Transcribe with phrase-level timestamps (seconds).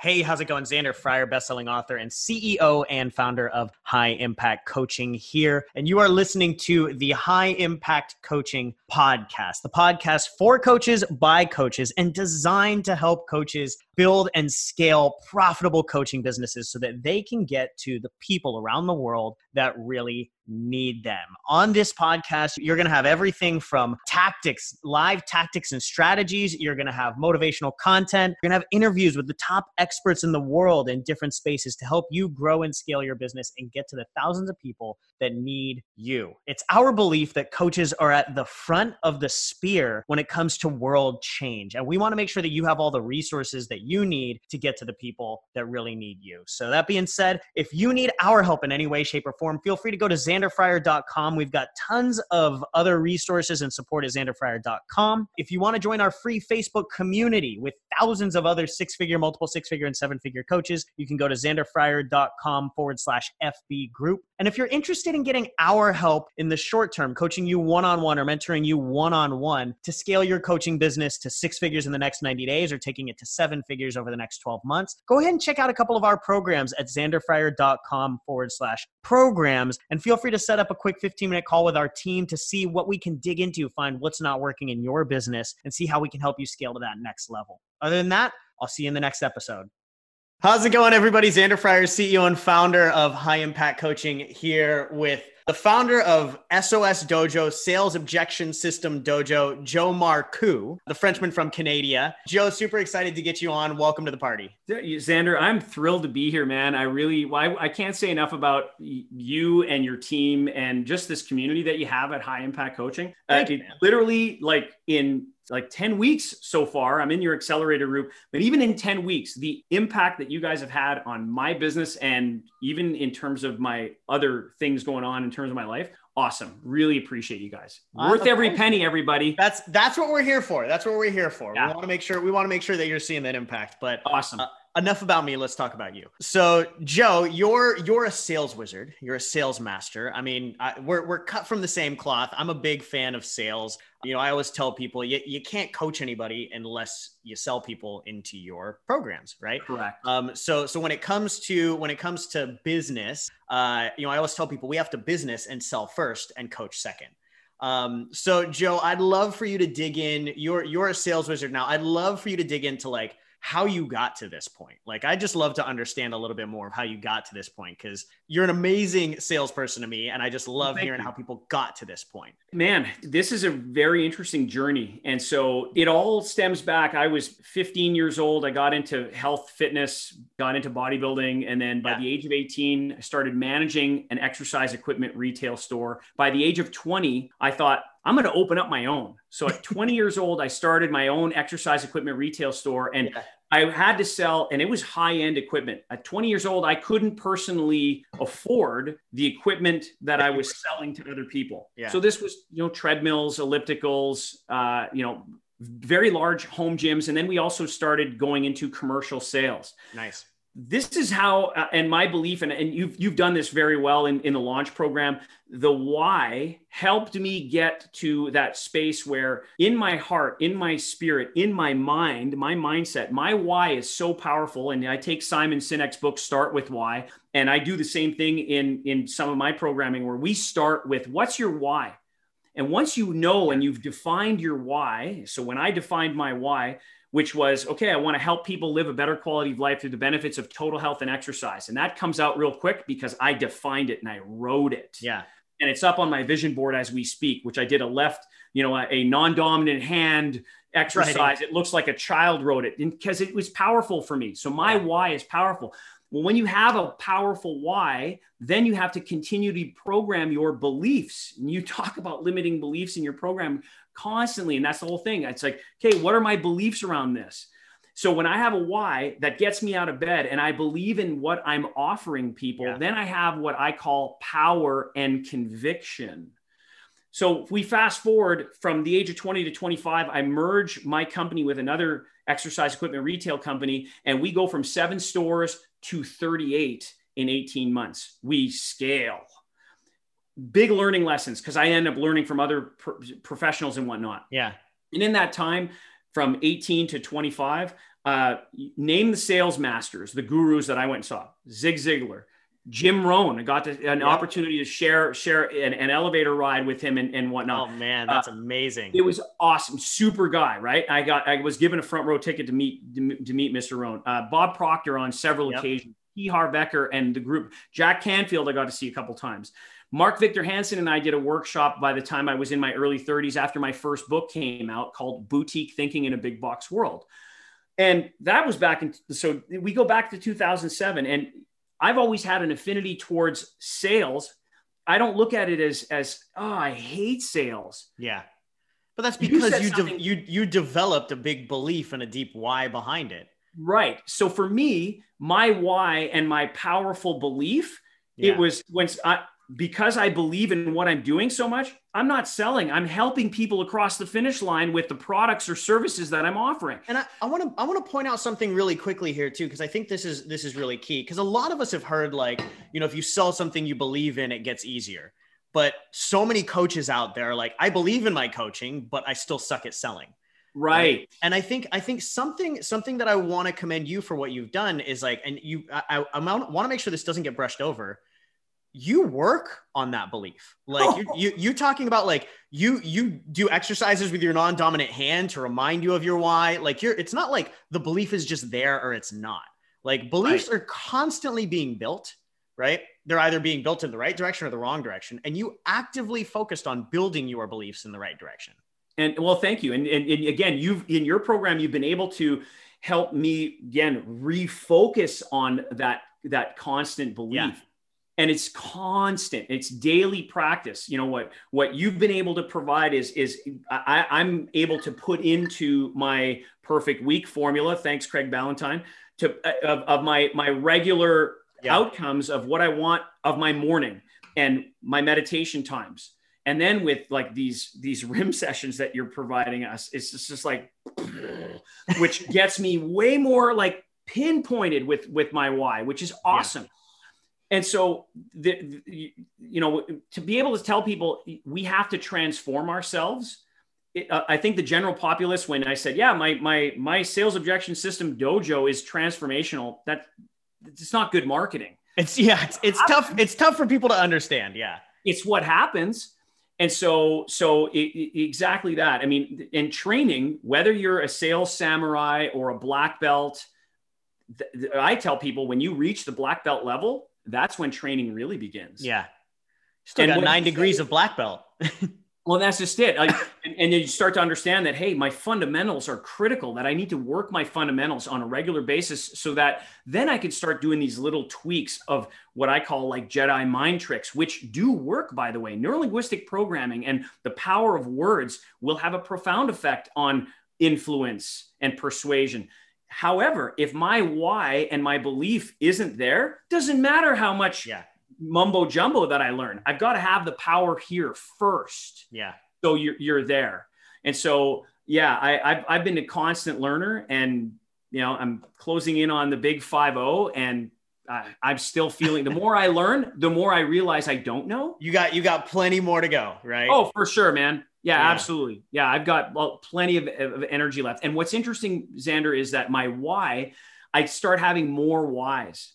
[0.00, 0.62] Hey, how's it going?
[0.62, 5.66] Xander Fryer, bestselling author and CEO and founder of High Impact Coaching here.
[5.74, 11.44] And you are listening to the High Impact Coaching podcast, the podcast for coaches by
[11.44, 17.20] coaches and designed to help coaches build and scale profitable coaching businesses so that they
[17.20, 21.26] can get to the people around the world that really need them.
[21.48, 26.58] On this podcast, you're going to have everything from tactics, live tactics and strategies.
[26.58, 28.34] You're going to have motivational content.
[28.42, 31.76] You're going to have interviews with the top experts in the world in different spaces
[31.76, 34.96] to help you grow and scale your business and get to the thousands of people
[35.20, 36.32] that need you.
[36.46, 40.56] It's our belief that coaches are at the front of the spear when it comes
[40.58, 41.74] to world change.
[41.74, 44.40] And we want to make sure that you have all the resources that you need
[44.50, 46.42] to get to the people that really need you.
[46.46, 49.60] So, that being said, if you need our help in any way, shape, or form,
[49.64, 51.36] feel free to go to xanderfryer.com.
[51.36, 55.28] We've got tons of other resources and support at xanderfryer.com.
[55.36, 59.18] If you want to join our free Facebook community with thousands of other six figure,
[59.18, 63.92] multiple six figure, and seven figure coaches, you can go to xanderfryer.com forward slash FB
[63.92, 64.20] group.
[64.38, 67.84] And if you're interested in getting our help in the short term, coaching you one
[67.84, 71.58] on one or mentoring you one on one to scale your coaching business to six
[71.58, 74.38] figures in the next 90 days or taking it to seven figures over the next
[74.38, 78.52] 12 months, go ahead and check out a couple of our programs at xanderfryer.com forward
[78.52, 79.78] slash programs.
[79.90, 82.36] And feel free to set up a quick 15 minute call with our team to
[82.36, 85.86] see what we can dig into, find what's not working in your business, and see
[85.86, 87.60] how we can help you scale to that next level.
[87.80, 89.68] Other than that, I'll see you in the next episode.
[90.40, 91.30] How's it going, everybody?
[91.30, 97.04] Xander Fryer, CEO and founder of High Impact Coaching, here with the founder of SOS
[97.04, 102.14] Dojo, Sales Objection System Dojo, Joe Marcoux, the Frenchman from Canada.
[102.26, 103.78] Joe, super excited to get you on.
[103.78, 104.54] Welcome to the party.
[104.68, 106.74] Xander, I'm thrilled to be here, man.
[106.74, 111.22] I really, I, I can't say enough about you and your team and just this
[111.22, 113.14] community that you have at High Impact Coaching.
[113.30, 117.00] Uh, it, literally, like in like 10 weeks so far.
[117.00, 120.60] I'm in your accelerator group, but even in 10 weeks, the impact that you guys
[120.60, 125.24] have had on my business and even in terms of my other things going on
[125.24, 126.58] in terms of my life, awesome.
[126.64, 127.80] Really appreciate you guys.
[127.94, 129.36] Worth every penny, everybody.
[129.38, 130.66] That's that's what we're here for.
[130.66, 131.54] That's what we're here for.
[131.54, 131.68] Yeah.
[131.68, 133.76] We want to make sure we want to make sure that you're seeing that impact.
[133.80, 134.40] But awesome.
[134.40, 134.46] Uh,
[134.76, 136.06] enough about me let's talk about you.
[136.20, 138.94] So joe you're you're a sales wizard.
[139.00, 140.12] You're a sales master.
[140.14, 142.30] I mean I, we're, we're cut from the same cloth.
[142.32, 143.78] I'm a big fan of sales.
[144.04, 148.02] You know i always tell people you, you can't coach anybody unless you sell people
[148.06, 149.60] into your programs right?
[149.64, 150.04] Correct.
[150.06, 154.10] Um, so so when it comes to when it comes to business uh, you know
[154.10, 157.08] i always tell people we have to business and sell first and coach second.
[157.60, 160.32] Um, so joe i'd love for you to dig in.
[160.36, 161.66] You're you're a sales wizard now.
[161.66, 163.16] I'd love for you to dig into like
[163.48, 164.76] how you got to this point.
[164.84, 167.34] Like, I just love to understand a little bit more of how you got to
[167.34, 170.10] this point because you're an amazing salesperson to me.
[170.10, 171.06] And I just love Thank hearing you.
[171.06, 172.34] how people got to this point.
[172.52, 175.00] Man, this is a very interesting journey.
[175.06, 176.94] And so it all stems back.
[176.94, 178.44] I was 15 years old.
[178.44, 181.50] I got into health, fitness, got into bodybuilding.
[181.50, 182.00] And then by yeah.
[182.00, 186.02] the age of 18, I started managing an exercise equipment retail store.
[186.18, 189.14] By the age of 20, I thought, I'm going to open up my own.
[189.28, 193.22] So at 20 years old, I started my own exercise equipment retail store and yeah.
[193.50, 195.80] I had to sell, and it was high end equipment.
[195.88, 201.10] At 20 years old, I couldn't personally afford the equipment that I was selling to
[201.10, 201.70] other people.
[201.74, 201.88] Yeah.
[201.88, 205.24] So this was, you know, treadmills, ellipticals, uh, you know,
[205.60, 207.08] very large home gyms.
[207.08, 209.72] And then we also started going into commercial sales.
[209.94, 210.26] Nice
[210.60, 214.06] this is how uh, and my belief and, and you've you've done this very well
[214.06, 219.76] in, in the launch program the why helped me get to that space where in
[219.76, 224.72] my heart in my spirit in my mind my mindset my why is so powerful.
[224.72, 227.06] And i take simon sinek's book start with why.
[227.34, 230.88] And i do the same thing in in some of my programming where we start
[230.88, 231.94] with what's your why?
[232.56, 236.78] And once you know and you've defined your why so when i defined my why
[237.10, 239.90] which was okay, I want to help people live a better quality of life through
[239.90, 241.68] the benefits of total health and exercise.
[241.68, 244.98] And that comes out real quick because I defined it and I wrote it.
[245.00, 245.22] Yeah.
[245.60, 248.26] And it's up on my vision board as we speak, which I did a left,
[248.52, 251.16] you know, a, a non dominant hand exercise.
[251.16, 251.40] Right.
[251.40, 254.34] It looks like a child wrote it because it was powerful for me.
[254.34, 254.82] So my yeah.
[254.82, 255.74] why is powerful.
[256.10, 260.52] Well, when you have a powerful why, then you have to continue to program your
[260.52, 261.34] beliefs.
[261.38, 263.62] And you talk about limiting beliefs in your program
[263.98, 264.56] constantly.
[264.56, 265.24] And that's the whole thing.
[265.24, 267.48] It's like, okay, what are my beliefs around this?
[267.94, 271.00] So when I have a why that gets me out of bed and I believe
[271.00, 272.78] in what I'm offering people, yeah.
[272.78, 276.30] then I have what I call power and conviction.
[277.10, 281.04] So if we fast forward from the age of 20 to 25, I merge my
[281.04, 286.94] company with another exercise equipment retail company, and we go from seven stores to 38
[287.16, 288.18] in 18 months.
[288.22, 289.22] We scale
[290.38, 294.26] big learning lessons because I end up learning from other pro- professionals and whatnot.
[294.30, 294.52] Yeah.
[294.92, 295.70] And in that time,
[296.14, 297.74] from 18 to 25.
[298.04, 298.36] Uh,
[298.76, 301.28] name the sales masters, the gurus that I went and saw.
[301.50, 302.22] Zig Ziglar,
[302.68, 303.38] Jim Rohn.
[303.38, 304.02] I got to, an yep.
[304.02, 307.68] opportunity to share share an, an, elevator ride with him and, and whatnot.
[307.68, 308.92] Oh man, that's uh, amazing.
[308.94, 309.78] It was awesome.
[309.78, 310.86] Super guy, right?
[310.88, 313.76] I got I was given a front row ticket to meet to, to meet Mr.
[313.76, 314.02] Rohn.
[314.06, 315.60] Uh, Bob Proctor on several yep.
[315.60, 315.94] occasions.
[316.16, 316.26] T.
[316.26, 317.52] Harv Eker and the group.
[317.72, 319.52] Jack Canfield I got to see a couple times.
[319.90, 322.74] Mark Victor Hansen and I did a workshop by the time I was in my
[322.74, 326.70] early 30s after my first book came out called Boutique Thinking in a Big Box
[326.70, 327.04] World.
[327.78, 331.06] And that was back in, so we go back to 2007.
[331.06, 331.28] And
[331.80, 334.34] I've always had an affinity towards sales.
[334.86, 337.88] I don't look at it as as oh, I hate sales.
[337.98, 338.22] Yeah.
[338.96, 342.30] But that's because you you, de- you you developed a big belief and a deep
[342.32, 343.28] why behind it.
[343.56, 344.00] Right.
[344.06, 347.80] So for me, my why and my powerful belief,
[348.16, 348.32] yeah.
[348.32, 349.20] it was when I
[349.56, 352.70] because I believe in what I'm doing so much, I'm not selling.
[352.70, 356.78] I'm helping people across the finish line with the products or services that I'm offering.
[356.86, 359.62] And I want to I want to point out something really quickly here too, because
[359.62, 361.02] I think this is this is really key.
[361.02, 362.42] Because a lot of us have heard like,
[362.72, 365.14] you know, if you sell something you believe in, it gets easier.
[365.54, 369.38] But so many coaches out there like, I believe in my coaching, but I still
[369.38, 370.08] suck at selling.
[370.54, 370.80] Right.
[370.80, 371.08] right.
[371.22, 374.30] And I think I think something something that I want to commend you for what
[374.30, 377.34] you've done is like, and you I, I want to make sure this doesn't get
[377.34, 378.00] brushed over
[378.72, 380.56] you work on that belief.
[380.66, 381.14] Like oh.
[381.14, 385.40] you, you you talking about like you you do exercises with your non-dominant hand to
[385.40, 386.56] remind you of your why.
[386.58, 389.42] Like you're it's not like the belief is just there or it's not.
[389.84, 390.56] Like beliefs right.
[390.56, 392.14] are constantly being built
[392.58, 392.80] right?
[393.06, 396.24] They're either being built in the right direction or the wrong direction and you actively
[396.24, 398.52] focused on building your beliefs in the right direction.
[398.98, 399.72] And well thank you.
[399.72, 402.42] And, and, and again you've in your program you've been able to
[402.80, 407.34] help me again refocus on that that constant belief.
[407.34, 407.52] yeah
[408.18, 410.88] and it's constant it's daily practice.
[410.88, 414.92] You know what what you've been able to provide is is I, i'm able to
[414.92, 418.82] put into my perfect week formula thanks craig ballantyne
[419.18, 421.76] to uh, of, of my my regular yeah.
[421.76, 424.02] outcomes of what i want of my morning
[424.38, 426.12] and my meditation times.
[426.46, 430.44] And then with like these these rim sessions that you're providing us it's just, just
[430.44, 430.72] like
[431.98, 436.62] which gets me way more like pinpointed with with my why which is awesome.
[436.62, 436.68] yeah
[437.50, 441.98] and so the, the, you know to be able to tell people we have to
[441.98, 443.38] transform ourselves
[443.94, 447.36] it, uh, i think the general populace when i said yeah my my my sales
[447.36, 450.06] objection system dojo is transformational that
[450.66, 451.76] it's not good marketing.
[451.96, 454.78] It's yeah it's, it's tough it's tough for people to understand yeah.
[455.04, 456.14] It's what happens.
[456.58, 459.00] And so so it, it, exactly that.
[459.00, 463.44] I mean in training whether you're a sales samurai or a black belt
[464.78, 468.84] i tell people when you reach the black belt level that's when training really begins.
[468.84, 469.04] Yeah.
[469.84, 471.42] Still and got nine degrees say, of black belt.
[472.26, 472.96] well, that's just it.
[472.98, 473.14] and,
[473.58, 476.98] and you start to understand that, hey, my fundamentals are critical, that I need to
[476.98, 480.98] work my fundamentals on a regular basis so that then I can start doing these
[480.98, 485.40] little tweaks of what I call like Jedi mind tricks, which do work, by the
[485.40, 485.56] way.
[485.56, 490.26] Neurolinguistic programming and the power of words will have a profound effect on
[490.58, 492.48] influence and persuasion.
[492.88, 497.82] However, if my why and my belief isn't there, doesn't matter how much yeah.
[498.18, 499.60] mumbo jumbo that I learn.
[499.66, 502.06] I've got to have the power here first.
[502.10, 502.32] Yeah.
[502.64, 503.66] So you're, you're there.
[504.04, 507.52] And so, yeah, I, I've, I've been a constant learner and,
[507.90, 510.70] you know, I'm closing in on the big 5 and
[511.08, 514.76] uh, I'm still feeling the more I learn, the more I realize I don't know.
[514.80, 516.68] You got, you got plenty more to go, right?
[516.70, 517.64] Oh, for sure, man.
[517.82, 518.64] Yeah, yeah, absolutely.
[518.70, 521.04] Yeah, I've got well, plenty of, of, energy left.
[521.04, 523.52] And what's interesting, Xander, is that my why,
[523.94, 525.72] I start having more whys.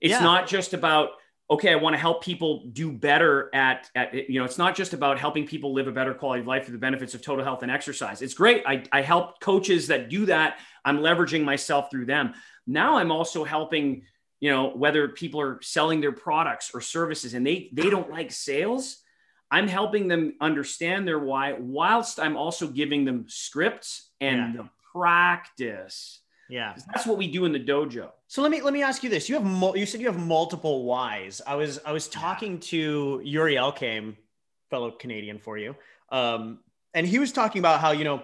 [0.00, 0.20] It's yeah.
[0.20, 1.10] not just about
[1.48, 4.94] okay, I want to help people do better at, at you know, it's not just
[4.94, 7.62] about helping people live a better quality of life through the benefits of total health
[7.62, 8.20] and exercise.
[8.20, 8.64] It's great.
[8.66, 10.58] I, I help coaches that do that.
[10.84, 12.34] I'm leveraging myself through them.
[12.66, 14.02] Now I'm also helping,
[14.40, 18.32] you know, whether people are selling their products or services and they they don't like
[18.32, 18.98] sales
[19.50, 24.62] I'm helping them understand their why, whilst I'm also giving them scripts and yeah.
[24.62, 26.20] the practice.
[26.48, 28.10] Yeah, that's what we do in the dojo.
[28.28, 30.84] So let me let me ask you this: you have you said you have multiple
[30.84, 31.40] whys.
[31.46, 32.60] I was I was talking yeah.
[32.60, 34.16] to Yuri Elkaim,
[34.70, 35.74] fellow Canadian for you,
[36.10, 36.60] um,
[36.94, 38.22] and he was talking about how you know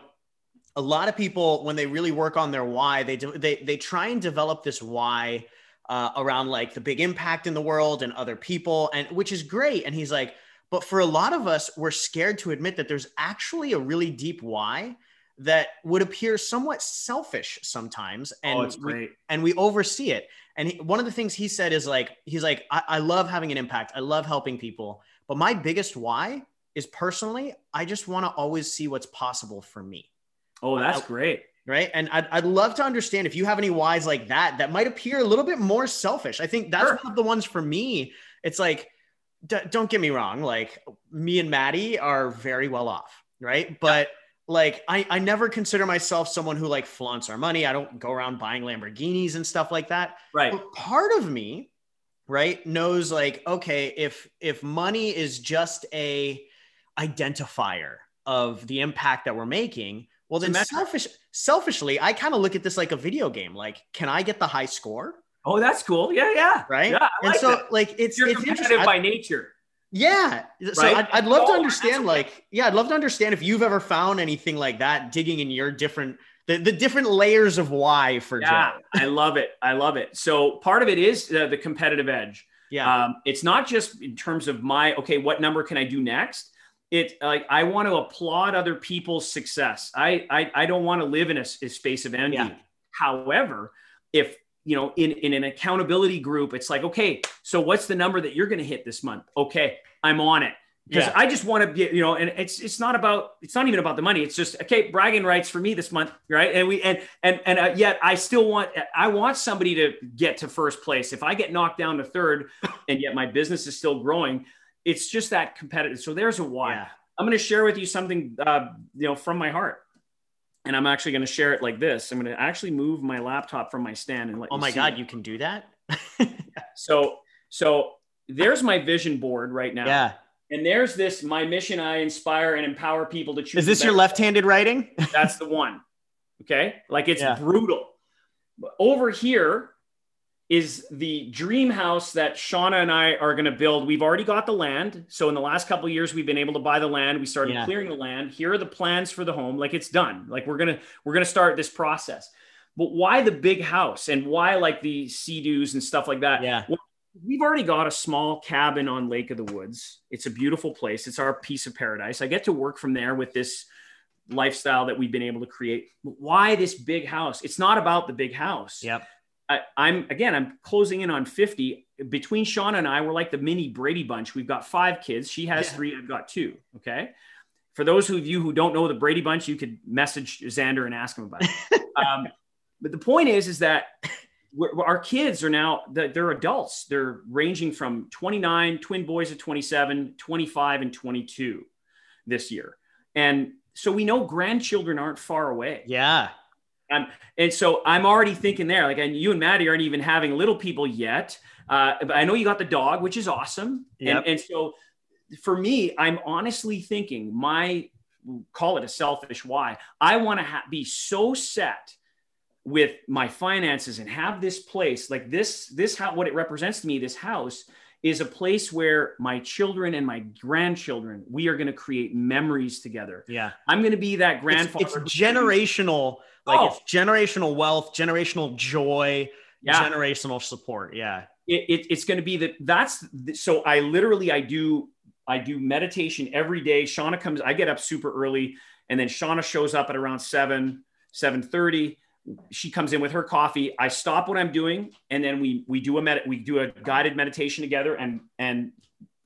[0.77, 3.77] a lot of people when they really work on their why, they do, they they
[3.77, 5.45] try and develop this why
[5.89, 9.43] uh, around like the big impact in the world and other people, and which is
[9.43, 9.85] great.
[9.85, 10.35] And he's like,
[10.73, 14.11] but for a lot of us, we're scared to admit that there's actually a really
[14.11, 14.97] deep why
[15.37, 18.33] that would appear somewhat selfish sometimes.
[18.43, 20.29] Oh, and, oh, we, and we oversee it.
[20.57, 23.29] And he, one of the things he said is like, he's like, I, I love
[23.29, 23.93] having an impact.
[23.95, 25.03] I love helping people.
[25.29, 26.43] But my biggest why
[26.75, 30.11] is personally, I just want to always see what's possible for me.
[30.63, 31.43] Oh, that's I, great.
[31.67, 31.91] right?
[31.95, 34.87] And I'd, I'd love to understand if you have any whys like that that might
[34.87, 36.41] appear a little bit more selfish.
[36.41, 36.99] I think that's sure.
[37.03, 38.13] one of the ones for me.
[38.43, 38.89] It's like,
[39.47, 40.79] d- don't get me wrong, like
[41.11, 43.79] me and Maddie are very well off, right?
[43.81, 44.15] But yeah.
[44.55, 47.67] like I, I never consider myself someone who like flaunts our money.
[47.67, 50.17] I don't go around buying Lamborghinis and stuff like that.
[50.35, 50.53] Right.
[50.53, 51.71] But part of me,
[52.27, 56.45] right, knows like, okay, if if money is just a
[56.99, 57.97] identifier
[58.27, 62.63] of the impact that we're making, well then selfish selfishly, I kind of look at
[62.63, 63.55] this like a video game.
[63.55, 65.15] Like, can I get the high score?
[65.45, 66.13] Oh, that's cool.
[66.13, 66.65] Yeah, yeah.
[66.69, 66.93] Right.
[66.93, 67.73] Yeah, and so that.
[67.73, 69.49] like it's You're it's competitive by nature.
[69.91, 70.45] Yeah.
[70.73, 70.97] So right?
[70.97, 74.21] I'd, I'd, love to understand, like, yeah, I'd love to understand if you've ever found
[74.21, 76.17] anything like that digging in your different
[76.49, 79.51] the, the different layers of why for yeah, I love it.
[79.61, 80.17] I love it.
[80.17, 82.47] So part of it is uh, the competitive edge.
[82.71, 83.05] Yeah.
[83.05, 86.51] Um, it's not just in terms of my okay, what number can I do next?
[86.91, 89.93] It like I want to applaud other people's success.
[89.95, 92.37] I I, I don't want to live in a, a space of envy.
[92.37, 92.55] Yeah.
[92.91, 93.73] However,
[94.13, 98.21] if you know in, in an accountability group it's like okay so what's the number
[98.21, 99.25] that you're going to hit this month?
[99.37, 100.55] Okay i'm on it.
[100.89, 101.13] Because yeah.
[101.15, 103.79] i just want to get you know and it's it's not about it's not even
[103.79, 104.23] about the money.
[104.23, 106.55] It's just okay bragging rights for me this month right?
[106.55, 110.39] And we and and and uh, yet i still want i want somebody to get
[110.39, 111.13] to first place.
[111.13, 112.51] If i get knocked down to third
[112.89, 114.45] and yet my business is still growing
[114.85, 116.01] it's just that competitive.
[116.01, 116.75] So there's a why.
[116.75, 116.89] Yeah.
[117.19, 118.67] i'm going to share with you something uh,
[118.97, 119.82] you know from my heart
[120.65, 122.13] and I'm actually going to share it like this.
[122.13, 124.49] I'm going to actually move my laptop from my stand and let.
[124.53, 124.99] Oh my god, it.
[124.99, 125.69] you can do that.
[126.77, 127.93] so so
[128.29, 129.87] there's my vision board right now.
[129.87, 130.13] Yeah.
[130.51, 131.81] And there's this my mission.
[131.81, 133.61] I inspire and empower people to choose.
[133.61, 134.91] Is this your left-handed writing?
[135.13, 135.81] That's the one.
[136.43, 137.37] Okay, like it's yeah.
[137.37, 137.89] brutal.
[138.79, 139.71] Over here
[140.53, 143.87] is the dream house that Shauna and I are going to build.
[143.87, 145.07] We've already got the land.
[145.09, 147.19] So in the last couple years, we've been able to buy the land.
[147.21, 147.65] We started yeah.
[147.65, 148.33] clearing the land.
[148.33, 149.57] Here are the plans for the home.
[149.57, 150.27] Like it's done.
[150.29, 152.29] Like we're going to, we're to start this process.
[152.77, 156.43] But why the big house and why like the sea-doos and stuff like that?
[156.43, 156.65] Yeah.
[156.69, 156.81] Well,
[157.27, 160.01] we've already got a small cabin on Lake of the Woods.
[160.11, 161.07] It's a beautiful place.
[161.07, 162.21] It's our piece of paradise.
[162.21, 163.65] I get to work from there with this
[164.29, 165.89] lifestyle that we've been able to create.
[166.03, 167.41] Why this big house?
[167.41, 168.83] It's not about the big house.
[168.85, 169.09] Yep.
[169.49, 171.87] I, am again, I'm closing in on 50.
[172.09, 174.35] Between Shauna and I, we're like the mini Brady bunch.
[174.35, 175.31] We've got five kids.
[175.31, 175.73] She has yeah.
[175.73, 175.97] three.
[175.97, 176.57] I've got two.
[176.77, 177.11] Okay.
[177.75, 180.95] For those of you who don't know the Brady bunch, you could message Xander and
[180.95, 181.83] ask him about it.
[181.97, 182.29] um,
[182.81, 183.85] but the point is, is that
[184.85, 186.85] our kids are now they're adults.
[186.85, 191.65] They're ranging from 29 twin boys at 27, 25, and 22
[192.27, 192.77] this year.
[193.15, 195.85] And so we know grandchildren aren't far away.
[195.87, 196.29] Yeah.
[196.93, 197.07] Um,
[197.39, 200.57] and so I'm already thinking there, like, and you and Maddie aren't even having little
[200.57, 201.39] people yet.
[201.69, 203.87] Uh, but I know you got the dog, which is awesome.
[203.99, 204.17] Yep.
[204.17, 204.75] And, and so
[205.43, 207.89] for me, I'm honestly thinking my
[208.53, 209.79] call it a selfish why.
[210.01, 211.95] I want to ha- be so set
[212.65, 216.87] with my finances and have this place like this, this, how, what it represents to
[216.87, 217.65] me, this house
[218.03, 222.81] is a place where my children and my grandchildren, we are going to create memories
[222.81, 223.25] together.
[223.29, 223.53] Yeah.
[223.67, 224.85] I'm going to be that grandfather.
[224.85, 226.67] It's, it's generational like oh.
[226.67, 229.29] it's generational wealth, generational joy,
[229.63, 229.83] yeah.
[229.89, 230.95] generational support.
[230.95, 231.25] Yeah.
[231.47, 234.89] It, it, it's going to be that that's so I literally, I do,
[235.27, 236.85] I do meditation every day.
[236.85, 238.57] Shauna comes, I get up super early
[238.89, 241.99] and then Shauna shows up at around seven, 730
[242.51, 245.81] she comes in with her coffee i stop what i'm doing and then we we
[245.81, 248.73] do a med we do a guided meditation together and and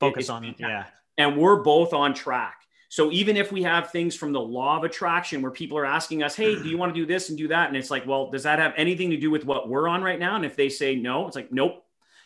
[0.00, 0.84] focus on it yeah
[1.18, 2.56] and we're both on track
[2.88, 6.22] so even if we have things from the law of attraction where people are asking
[6.22, 7.68] us, hey, do you want to do this and do that?
[7.68, 10.18] And it's like, well, does that have anything to do with what we're on right
[10.18, 10.36] now?
[10.36, 11.84] And if they say no, it's like, nope,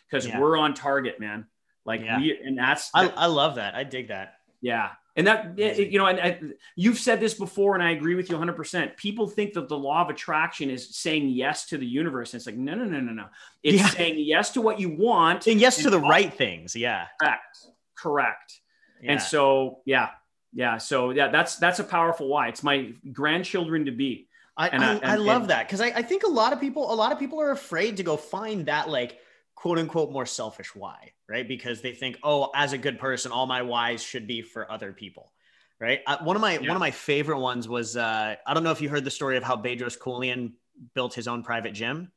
[0.09, 0.39] because yeah.
[0.39, 1.47] we're on target, man.
[1.85, 2.19] Like yeah.
[2.19, 3.73] we, and that's, I, I love that.
[3.75, 4.35] I dig that.
[4.61, 4.89] Yeah.
[5.15, 6.39] And that, you know, and I,
[6.75, 8.95] you've said this before, and I agree with you 100%.
[8.95, 12.33] People think that the law of attraction is saying yes to the universe.
[12.33, 13.25] And it's like, no, no, no, no, no.
[13.61, 13.87] It's yeah.
[13.89, 15.43] saying yes to what you want.
[15.43, 16.77] Saying yes to the right things.
[16.77, 17.07] Yeah.
[17.19, 17.57] Correct.
[17.97, 18.61] Correct.
[19.01, 19.11] Yeah.
[19.13, 20.11] And so, yeah,
[20.53, 22.47] yeah so yeah that's that's a powerful why.
[22.47, 24.27] It's my grandchildren to be.
[24.57, 26.53] I and I, I, and, I love and, that because I, I think a lot
[26.53, 29.19] of people a lot of people are afraid to go find that like
[29.55, 31.47] quote unquote more selfish why right?
[31.47, 34.91] Because they think oh as a good person all my whys should be for other
[34.91, 35.31] people
[35.79, 36.01] right?
[36.05, 36.67] Uh, one of my yeah.
[36.67, 39.35] one of my favorite ones was uh, i don't know if you heard the story
[39.35, 40.53] of how bedros keuilian
[40.93, 42.11] built his own private gym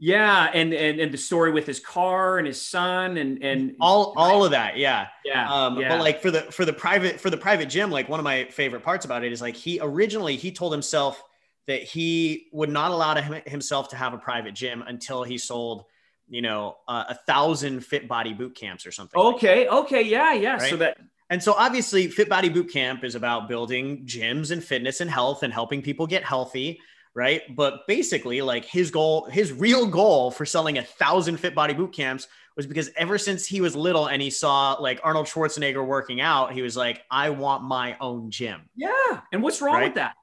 [0.00, 4.14] yeah, and, and and the story with his car and his son and and all
[4.16, 5.88] all of that, yeah, yeah, um, yeah.
[5.88, 8.44] But like for the for the private for the private gym, like one of my
[8.46, 11.22] favorite parts about it is like he originally he told himself
[11.66, 15.36] that he would not allow to him, himself to have a private gym until he
[15.36, 15.84] sold,
[16.28, 19.20] you know, uh, a thousand Fit Body boot camps or something.
[19.20, 20.58] Okay, like okay, yeah, yeah.
[20.58, 20.70] Right?
[20.70, 20.98] So that
[21.30, 25.42] and so obviously Fit Body Boot Camp is about building gyms and fitness and health
[25.42, 26.80] and helping people get healthy
[27.18, 27.42] right?
[27.56, 31.92] But basically, like his goal, his real goal for selling a thousand fit body boot
[31.92, 36.20] camps was because ever since he was little and he saw like Arnold Schwarzenegger working
[36.20, 38.70] out, he was like, I want my own gym.
[38.76, 39.20] Yeah.
[39.32, 39.84] And what's wrong right?
[39.86, 40.14] with that?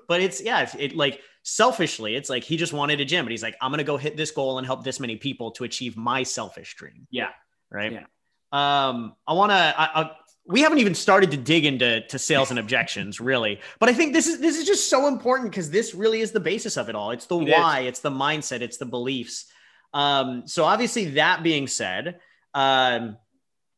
[0.08, 3.32] but it's yeah, it, it like selfishly, it's like he just wanted a gym, but
[3.32, 5.96] he's like, I'm gonna go hit this goal and help this many people to achieve
[5.96, 7.08] my selfish dream.
[7.10, 7.30] Yeah.
[7.72, 7.90] Right.
[7.90, 8.04] Yeah.
[8.52, 9.56] Um, I want to.
[9.56, 10.10] I, I,
[10.46, 13.60] we haven't even started to dig into to sales and objections really.
[13.78, 16.40] But i think this is this is just so important because this really is the
[16.40, 17.10] basis of it all.
[17.10, 17.88] It's the it why is.
[17.88, 19.46] it's the mindset it's the beliefs.
[19.92, 22.18] Um, so obviously that being said
[22.52, 23.16] um,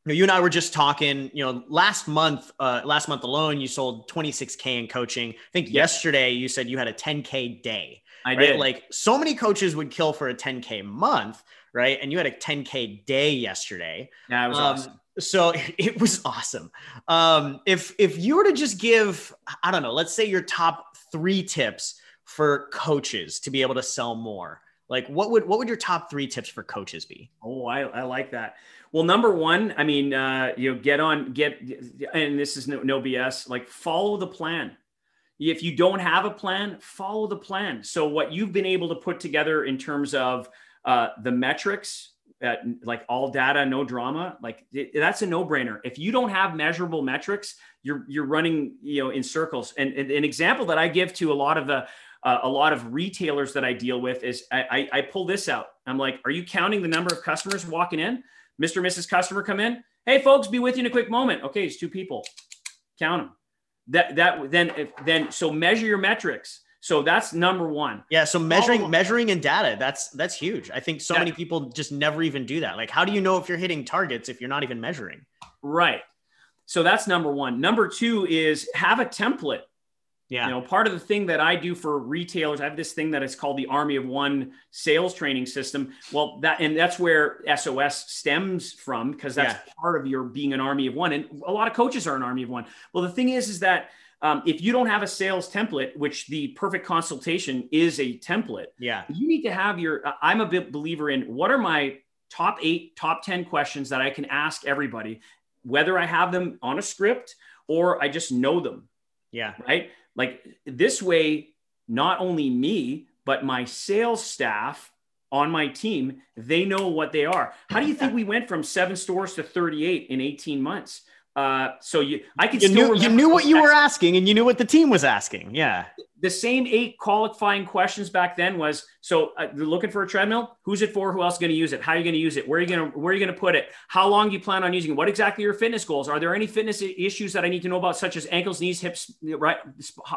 [0.06, 3.68] you, and i were just talking you know last month uh, last month alone you
[3.68, 5.30] sold 26k in coaching.
[5.30, 8.38] I think yesterday you said you had a 10k day i right?
[8.38, 8.60] did.
[8.60, 11.42] Like so many coaches would kill for a 10k month
[11.74, 11.98] right?
[12.00, 14.08] And you had a 10k day yesterday.
[14.30, 16.70] Yeah it was um, awesome so it was awesome.
[17.08, 20.96] Um, if if you were to just give, I don't know, let's say your top
[21.12, 25.68] three tips for coaches to be able to sell more, like what would what would
[25.68, 27.30] your top three tips for coaches be?
[27.42, 28.56] Oh, I, I like that.
[28.92, 31.60] Well, number one, I mean, uh, you know, get on, get,
[32.14, 33.48] and this is no, no BS.
[33.48, 34.76] Like follow the plan.
[35.38, 37.84] If you don't have a plan, follow the plan.
[37.84, 40.48] So what you've been able to put together in terms of
[40.84, 42.12] uh, the metrics,
[42.42, 45.80] at like all data, no drama, like it, that's a no brainer.
[45.84, 49.72] If you don't have measurable metrics, you're you're running you know in circles.
[49.78, 51.86] And, and an example that I give to a lot of the
[52.22, 54.62] uh, a lot of retailers that I deal with is I,
[54.92, 55.66] I, I pull this out.
[55.86, 58.22] I'm like, are you counting the number of customers walking in?
[58.60, 58.76] Mr.
[58.78, 59.08] and Mrs.
[59.08, 59.82] Customer come in.
[60.06, 61.42] Hey, folks, be with you in a quick moment.
[61.44, 62.24] Okay, it's two people.
[62.98, 63.32] Count them.
[63.88, 66.60] That that then if, then so measure your metrics.
[66.80, 68.04] So that's number one.
[68.10, 68.24] Yeah.
[68.24, 70.70] So measuring, measuring and data, that's that's huge.
[70.70, 72.76] I think so many people just never even do that.
[72.76, 75.24] Like, how do you know if you're hitting targets if you're not even measuring?
[75.62, 76.02] Right.
[76.66, 77.60] So that's number one.
[77.60, 79.62] Number two is have a template.
[80.28, 80.46] Yeah.
[80.46, 83.12] You know, part of the thing that I do for retailers, I have this thing
[83.12, 85.92] that is called the Army of One sales training system.
[86.12, 89.72] Well, that and that's where SOS stems from because that's yeah.
[89.80, 91.12] part of your being an Army of One.
[91.12, 92.66] And a lot of coaches are an Army of One.
[92.92, 93.90] Well, the thing is, is that
[94.22, 98.66] um, if you don't have a sales template, which the perfect consultation is a template,
[98.78, 100.02] yeah, you need to have your.
[100.22, 101.98] I'm a bit believer in what are my
[102.30, 105.20] top eight, top 10 questions that I can ask everybody,
[105.62, 108.88] whether I have them on a script or I just know them.
[109.32, 109.54] Yeah.
[109.66, 109.90] Right.
[110.14, 111.50] Like this way,
[111.88, 114.92] not only me, but my sales staff
[115.32, 117.52] on my team, they know what they are.
[117.68, 121.02] How do you think we went from seven stores to 38 in 18 months?
[121.36, 124.32] Uh, so you, I can you knew you knew what you were asking, and you
[124.32, 125.54] knew what the team was asking.
[125.54, 125.84] Yeah,
[126.18, 130.56] the same eight qualifying questions back then was so uh, looking for a treadmill.
[130.62, 131.12] Who's it for?
[131.12, 131.82] Who else is going to use it?
[131.82, 132.48] How are you going to use it?
[132.48, 133.68] Where are you going to where are you going to put it?
[133.88, 134.96] How long do you plan on using it?
[134.96, 136.08] What exactly are your fitness goals?
[136.08, 138.80] Are there any fitness issues that I need to know about, such as ankles, knees,
[138.80, 139.58] hips, right?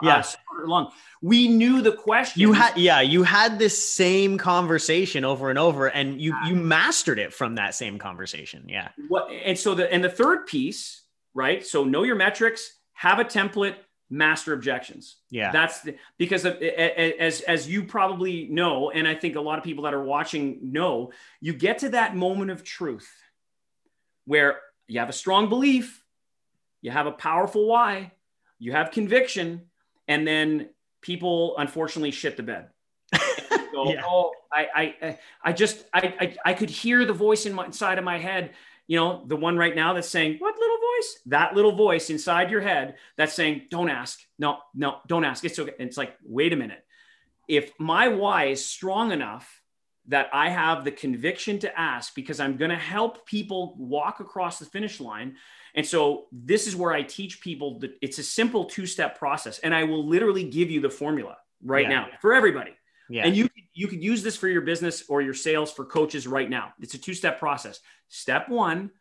[0.02, 0.24] Uh,
[0.64, 0.90] lung.
[1.22, 2.40] We knew the question.
[2.40, 7.20] You had yeah, you had this same conversation over and over, and you you mastered
[7.20, 8.66] it from that same conversation.
[8.70, 8.88] Yeah.
[9.10, 11.02] What and so the and the third piece
[11.34, 11.66] right?
[11.66, 13.76] So know your metrics, have a template,
[14.10, 15.18] master objections.
[15.30, 15.52] Yeah.
[15.52, 19.64] That's the, because of, as, as you probably know, and I think a lot of
[19.64, 23.10] people that are watching know, you get to that moment of truth
[24.26, 26.04] where you have a strong belief,
[26.82, 28.12] you have a powerful why,
[28.58, 29.62] you have conviction,
[30.08, 30.70] and then
[31.02, 32.70] people unfortunately shit the bed.
[33.72, 34.02] go, yeah.
[34.06, 38.00] oh, I, I, I just, I, I, I could hear the voice in my, inside
[38.00, 38.52] of my head
[38.90, 40.40] you know, the one right now that's saying,
[41.00, 41.20] voice?
[41.28, 44.20] That little voice inside your head that's saying, Don't ask.
[44.38, 45.44] No, no, don't ask.
[45.46, 45.74] It's okay.
[45.80, 46.84] It's like, wait a minute.
[47.48, 49.62] If my why is strong enough
[50.10, 54.58] that I have the conviction to ask because I'm going to help people walk across
[54.58, 55.36] the finish line.
[55.76, 59.60] And so this is where I teach people that it's a simple two step process.
[59.60, 61.90] And I will literally give you the formula right yeah.
[61.90, 62.72] now for everybody.
[63.08, 63.26] Yeah.
[63.26, 66.50] And you you could use this for your business or your sales for coaches right
[66.50, 66.74] now.
[66.80, 67.80] It's a two-step process.
[68.10, 68.92] Step 1,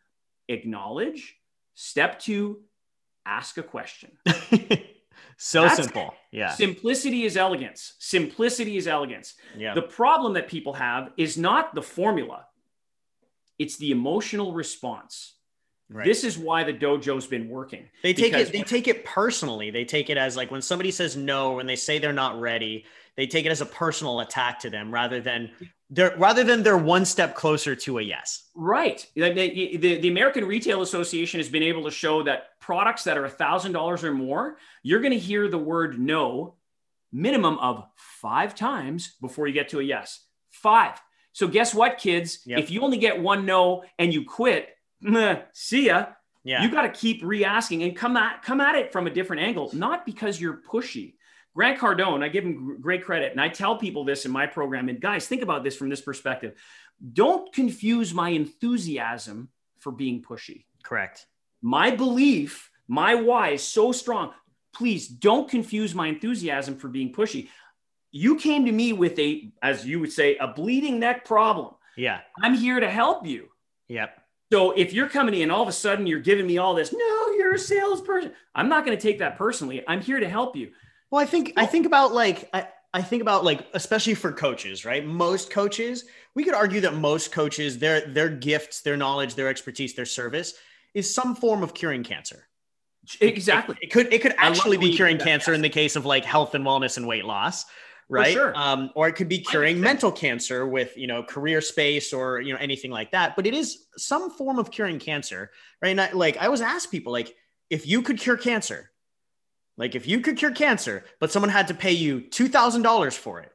[0.47, 1.38] acknowledge.
[1.81, 2.59] Step 2,
[3.25, 4.11] ask a question.
[5.37, 6.13] so That's simple.
[6.29, 6.51] Yeah.
[6.51, 7.93] Simplicity is elegance.
[7.99, 9.35] Simplicity is elegance.
[9.57, 9.75] Yeah.
[9.75, 12.47] The problem that people have is not the formula.
[13.57, 15.35] It's the emotional response.
[15.89, 16.05] Right.
[16.05, 17.87] This is why the dojo's been working.
[18.03, 19.71] They take it they take it personally.
[19.71, 22.83] They take it as like when somebody says no, when they say they're not ready,
[23.15, 25.49] they take it as a personal attack to them rather than
[25.89, 28.43] they're rather than they're one step closer to a yes.
[28.55, 29.05] Right.
[29.15, 29.31] The,
[29.77, 33.29] the, the American Retail Association has been able to show that products that are a
[33.29, 36.55] thousand dollars or more, you're going to hear the word no
[37.11, 40.23] minimum of five times before you get to a yes.
[40.51, 41.01] Five.
[41.31, 42.41] So guess what, kids?
[42.45, 42.59] Yep.
[42.59, 44.69] If you only get one no and you quit,
[45.53, 46.07] see ya.
[46.43, 46.63] Yeah.
[46.63, 49.69] You got to keep re-asking and come at come at it from a different angle,
[49.73, 51.15] not because you're pushy,
[51.55, 53.31] Grant Cardone, I give him great credit.
[53.31, 54.89] And I tell people this in my program.
[54.89, 56.53] And guys, think about this from this perspective.
[57.13, 60.65] Don't confuse my enthusiasm for being pushy.
[60.83, 61.25] Correct.
[61.61, 64.31] My belief, my why is so strong.
[64.73, 67.49] Please don't confuse my enthusiasm for being pushy.
[68.11, 71.75] You came to me with a, as you would say, a bleeding neck problem.
[71.95, 72.19] Yeah.
[72.41, 73.49] I'm here to help you.
[73.87, 74.21] Yep.
[74.51, 77.29] So if you're coming in, all of a sudden you're giving me all this, no,
[77.37, 78.33] you're a salesperson.
[78.55, 79.83] I'm not going to take that personally.
[79.87, 80.71] I'm here to help you.
[81.11, 84.85] Well, I think I think about like I, I think about like especially for coaches,
[84.85, 85.05] right?
[85.05, 89.95] Most coaches, we could argue that most coaches, their their gifts, their knowledge, their expertise,
[89.95, 90.53] their service
[90.93, 92.47] is some form of curing cancer.
[93.21, 93.75] Exactly.
[93.81, 96.53] It, it could it could actually be curing cancer in the case of like health
[96.53, 97.65] and wellness and weight loss
[98.09, 98.53] right sure.
[98.55, 102.51] um, or it could be curing mental cancer with you know career space or you
[102.51, 106.11] know anything like that but it is some form of curing cancer right and I,
[106.11, 107.35] like i always ask people like
[107.69, 108.91] if you could cure cancer
[109.79, 113.51] like if you could cure cancer but someone had to pay you $2000 for it